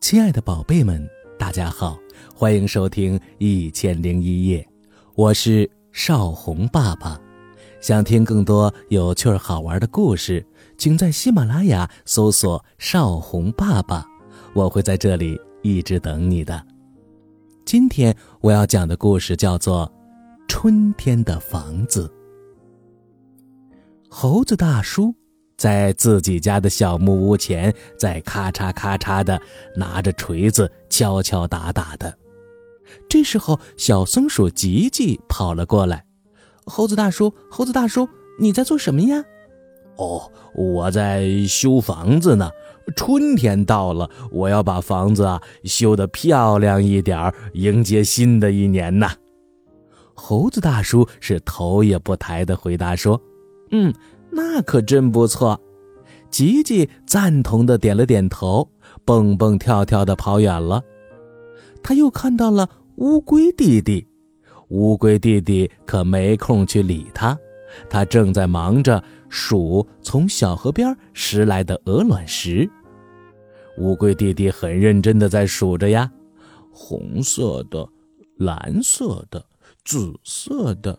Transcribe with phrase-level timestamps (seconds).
[0.00, 1.98] 亲爱的宝贝们，大家好，
[2.34, 4.62] 欢迎收听《一千零一夜》，
[5.14, 7.20] 我是少红爸爸。
[7.80, 10.46] 想听更多有趣儿好玩的故事，
[10.78, 14.06] 请在喜马拉雅搜索“少红爸爸”，
[14.54, 16.64] 我会在这里一直等你的。
[17.64, 19.90] 今天我要讲的故事叫做
[20.46, 22.06] 《春天的房子》。
[24.08, 25.12] 猴子大叔。
[25.56, 29.40] 在自己家的小木屋前，在咔嚓咔嚓的
[29.74, 32.14] 拿着锤子敲敲打打的。
[33.08, 36.04] 这时候，小松鼠吉吉跑了过来
[36.66, 38.08] ：“猴子大叔，猴子大叔，
[38.38, 39.24] 你在做什么呀
[39.96, 42.50] ？”“哦，我在修房子呢。
[42.94, 49.10] 春天到了，我要把房子啊修得漂亮一点，迎接新的一年呢。”
[50.14, 53.20] 猴子大叔是头也不抬的回答说
[53.72, 53.92] ：“嗯。”
[54.36, 55.58] 那可真不错，
[56.30, 58.70] 吉吉赞同的点了点头，
[59.02, 60.82] 蹦蹦跳跳的跑远了。
[61.82, 64.06] 他又看到了乌龟弟弟，
[64.68, 67.38] 乌龟弟弟可没空去理他，
[67.88, 72.68] 他正在忙着数从小河边拾来的鹅卵石。
[73.78, 76.12] 乌龟弟弟很认真的在数着呀，
[76.70, 77.88] 红色的、
[78.36, 79.42] 蓝色的、
[79.82, 80.98] 紫色的、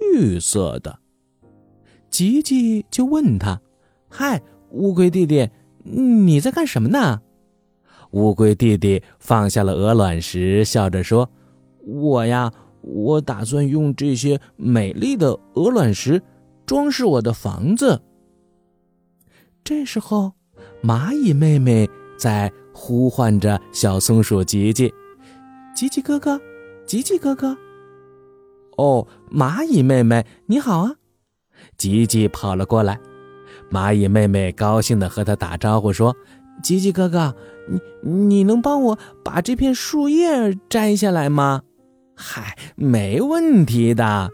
[0.00, 0.98] 绿色的。
[2.18, 3.60] 吉吉就问他
[4.10, 5.48] ：“嗨，乌龟弟弟，
[5.84, 7.22] 你在干什么呢？”
[8.10, 11.30] 乌龟弟弟放下了鹅卵石，笑着说
[11.86, 16.20] ：“我呀，我打算用这些美丽的鹅卵石
[16.66, 18.02] 装饰我的房子。”
[19.62, 20.32] 这时候，
[20.82, 21.88] 蚂蚁妹妹
[22.18, 24.92] 在呼唤着小松鼠吉吉
[25.72, 26.40] ：“吉吉哥哥，
[26.84, 27.56] 吉吉哥哥。”
[28.76, 30.96] 哦，蚂蚁妹妹，你好啊！
[31.76, 32.98] 吉吉跑了过来，
[33.70, 36.14] 蚂蚁妹妹高兴地和他打招呼说
[36.62, 37.34] ：“吉吉哥哥，
[38.02, 41.62] 你你能帮我把这片树叶摘下来吗
[42.16, 44.30] ？”“嗨，没问题的。”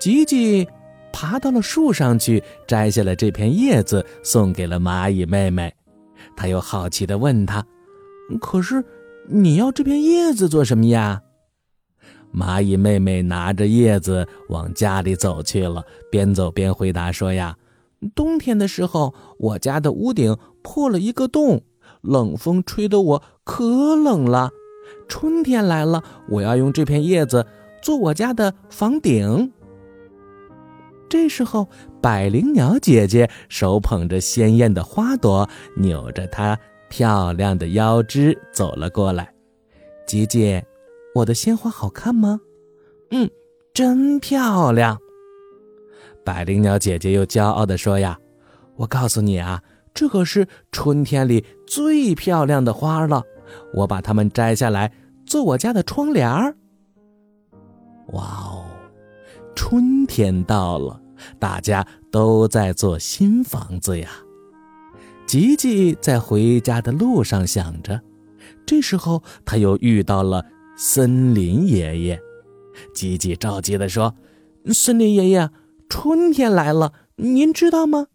[0.00, 0.68] 吉吉
[1.12, 5.72] 爬到了树上去，摘下了这片叶子，送给了蚂蚁妹妹。
[6.36, 7.64] 他又好奇地问他
[8.40, 8.84] ：“可是
[9.28, 11.22] 你要这片叶子做什么呀？”
[12.34, 17.56] 蚂蚁妹妹拿着叶子往家里走去了，边走边回答说：“呀，
[18.14, 21.62] 冬天的时候，我家的屋顶破了一个洞，
[22.02, 24.50] 冷风吹得我可冷了。
[25.08, 27.46] 春天来了，我要用这片叶子
[27.80, 29.52] 做我家的房顶。”
[31.08, 31.68] 这时候，
[32.02, 36.58] 百灵鸟姐姐手捧着鲜艳的花朵，扭着她
[36.90, 39.32] 漂亮的腰肢走了过来，
[40.06, 40.66] 姐姐。
[41.16, 42.40] 我的鲜花好看吗？
[43.10, 43.30] 嗯，
[43.72, 44.98] 真漂亮。
[46.22, 48.18] 百灵鸟姐姐又骄傲地说：“呀，
[48.76, 49.62] 我告诉你啊，
[49.94, 53.22] 这可是春天里最漂亮的花了。
[53.72, 54.92] 我把它们摘下来
[55.24, 56.54] 做我家的窗帘儿。”
[58.12, 58.66] 哇哦，
[59.54, 61.00] 春天到了，
[61.38, 64.10] 大家都在做新房子呀。
[65.26, 68.02] 吉吉在回家的路上想着，
[68.66, 70.44] 这时候他又遇到了。
[70.76, 72.20] 森林爷爷，
[72.92, 74.14] 吉吉着急地说
[74.74, 75.50] ：“森林爷爷，
[75.88, 78.08] 春天来了，您知道吗？”“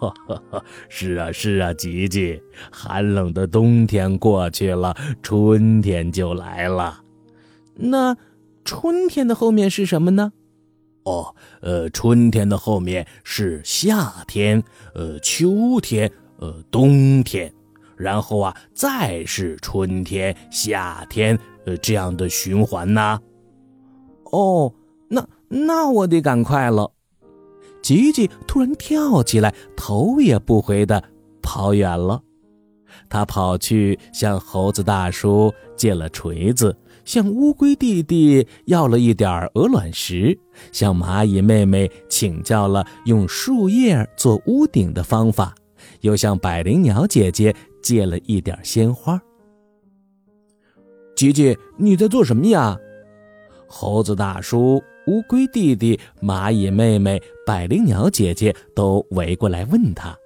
[0.88, 2.40] 是啊，是啊，吉吉，
[2.72, 7.02] 寒冷的冬天过去了，春天就来了。
[7.74, 8.16] 那
[8.64, 10.32] 春天的后面是什么呢
[11.04, 14.62] ？”“哦，呃，春天的后面是夏天，
[14.94, 17.52] 呃，秋天，呃，冬天。”
[17.98, 21.36] 然后啊，再是春天、夏天，
[21.76, 23.20] 这样的循环呢。
[24.32, 24.72] 哦，
[25.08, 26.90] 那那我得赶快了。
[27.82, 31.02] 吉吉突然跳起来，头也不回的
[31.42, 32.22] 跑远了。
[33.08, 40.38] 他跑去向猴子大叔借了锤子，向乌龟弟弟要了一点鹅卵石，
[40.72, 45.54] 向蚂蚁妹妹请教了用树叶做屋顶的方法，
[46.00, 47.54] 又向百灵鸟姐姐。
[47.80, 49.18] 借了一点鲜花。
[51.18, 52.78] 吉吉，你在做什么呀？
[53.66, 54.76] 猴子大叔、
[55.08, 60.16] 乌龟弟弟、蚂蚁妹妹、百灵鸟姐姐都围过来问他。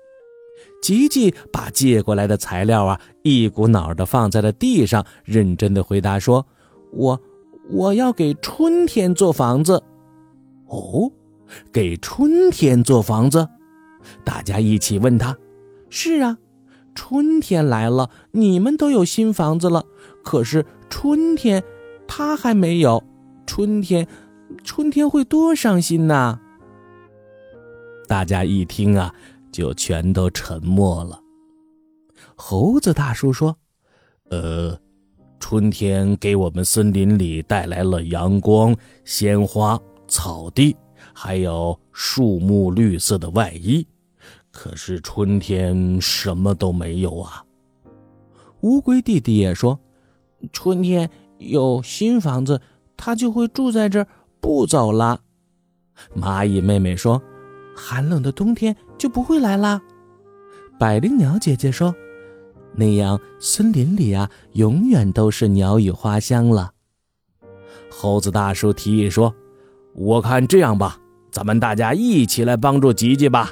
[0.83, 6.47] 吉吉把借过来的材料啊，一股脑的放在了地上，认真的回答说
[6.93, 7.19] ：“我
[7.71, 9.83] 我要给春天做房子。”
[10.69, 11.11] 哦，
[11.73, 13.49] 给春天做房子？
[14.23, 15.35] 大家一起问他
[15.89, 16.37] ：“是啊。”
[16.95, 19.85] 春天来了，你们都有新房子了，
[20.23, 21.63] 可是春天，
[22.07, 23.03] 他还没有。
[23.47, 24.07] 春天，
[24.63, 26.39] 春天会多伤心呐！
[28.07, 29.13] 大家一听啊，
[29.51, 31.21] 就全都沉默了。
[32.37, 33.57] 猴子大叔说
[34.31, 34.79] ：“呃，
[35.41, 38.75] 春天给我们森林里带来了阳光、
[39.05, 40.77] 鲜花、草地，
[41.13, 43.87] 还有树木绿色的外衣。
[44.53, 47.43] 可是春天什么都没有啊。
[48.61, 49.81] 乌龟弟弟也说
[50.53, 52.61] ：“春天有新房子，
[52.97, 54.07] 他就会住在这儿，
[54.41, 55.21] 不走了。”
[56.15, 57.21] 蚂蚁妹妹说
[57.75, 59.83] ：“寒冷的冬天就不会来啦。”
[60.79, 61.95] 百灵鸟姐姐说
[62.77, 66.73] ：“那样森林里啊，永远都是鸟语花香了。”
[67.91, 69.35] 猴子大叔提议说
[69.95, 70.99] ：“我看这样吧，
[71.31, 73.51] 咱们大家一起来帮助吉吉吧。”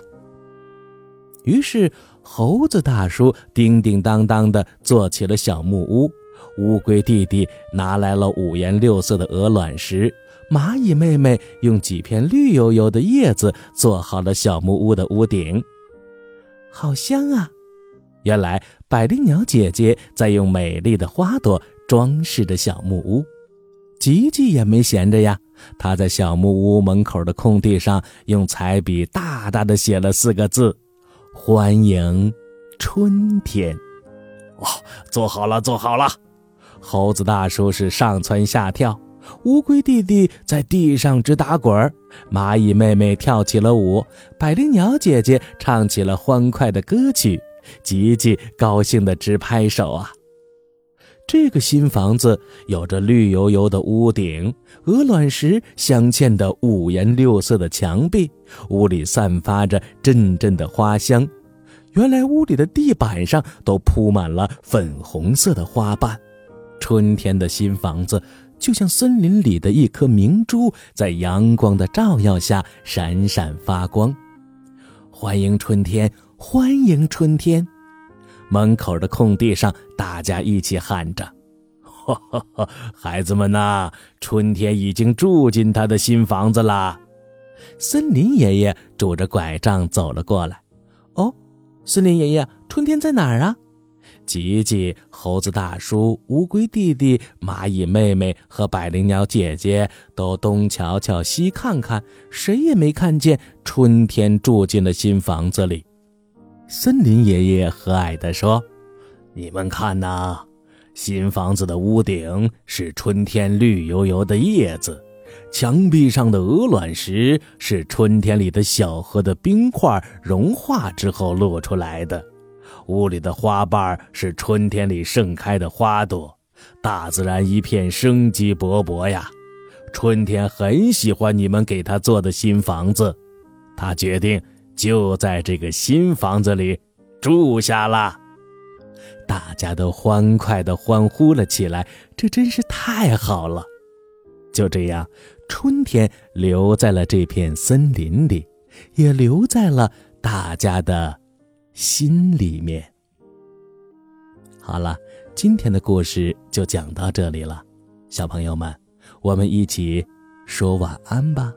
[1.44, 1.90] 于是，
[2.22, 6.10] 猴子大叔叮叮当当地做起了小木屋，
[6.58, 10.12] 乌龟弟弟拿来了五颜六色的鹅卵石，
[10.50, 15.62] 蚂蚁妹妹用几片绿油油的叶子做好了小木屋的屋顶。
[16.72, 17.50] 好香啊！
[18.25, 23.25] 原来百灵鸟姐姐在用美丽的花朵装饰着小木屋，
[23.98, 25.38] 吉吉也没闲着呀，
[25.78, 30.76] 他在小木屋门口的空地上用彩笔大大的写了四个字。
[31.42, 32.31] 欢迎
[32.78, 33.75] 春天！
[34.58, 34.66] 哦，
[35.10, 36.06] 坐好了，坐好了！
[36.82, 39.00] 猴子大叔是上蹿下跳，
[39.44, 41.90] 乌龟弟弟在地上直打滚
[42.31, 44.04] 蚂蚁妹妹跳起了舞，
[44.38, 47.40] 百灵鸟姐姐唱起了欢快的歌曲，
[47.82, 50.12] 吉吉高兴的直拍手啊！
[51.32, 52.37] 这个新房子
[52.67, 54.53] 有着绿油油的屋顶，
[54.87, 58.29] 鹅卵石镶嵌的五颜六色的墙壁，
[58.69, 61.25] 屋里散发着阵阵的花香。
[61.93, 66.19] 原来屋里的地板上都铺满了粉红色的花瓣。
[66.81, 68.21] 春天的新房子
[68.59, 74.12] 就像森林里的一颗明珠，在阳光的照耀下闪闪发光。
[75.12, 77.65] 欢迎春天，欢迎春天！
[78.50, 81.26] 门口的空地上，大家一起喊着：“！
[82.93, 87.00] 孩子们呐，春天已经住进他的新房子啦！”
[87.79, 90.61] 森林爷爷拄着拐杖走了过来。
[91.14, 91.35] 哦，
[91.85, 93.56] 森林爷爷，春天在哪儿啊？
[94.26, 105.85] 吉吉、猴子大叔、乌龟弟弟、蚂蚁妹妹和百灵鸟姐姐都东瞧瞧西看看，谁也没看见春天住进了新房子里。
[106.72, 108.62] 森林爷爷和蔼地说
[109.34, 110.38] ：“你们看呐，
[110.94, 115.02] 新房子的屋顶是春天绿油油的叶子，
[115.50, 122.25] 墙壁上的鹅卵石是春天里的小河的冰块融化之后落出来的，
[122.87, 126.32] 屋里的花瓣是春天里盛开的花朵，
[126.81, 129.28] 大自然一片生机勃勃呀！
[129.93, 133.12] 春天很喜欢你们给他做的新房子，
[133.76, 134.40] 他决定。”
[134.81, 136.81] 就在这个新房子里
[137.21, 138.19] 住下了，
[139.29, 141.87] 大家都欢快地欢呼了起来。
[142.17, 143.62] 这真是太好了！
[144.55, 145.06] 就这样，
[145.50, 148.47] 春天留在了这片森林里，
[148.94, 149.93] 也留在了
[150.23, 151.15] 大家的
[151.75, 152.83] 心里面。
[154.62, 154.97] 好了，
[155.35, 157.62] 今天的故事就讲到这里了，
[158.09, 158.75] 小朋友们，
[159.21, 160.03] 我们一起
[160.47, 161.53] 说晚安吧。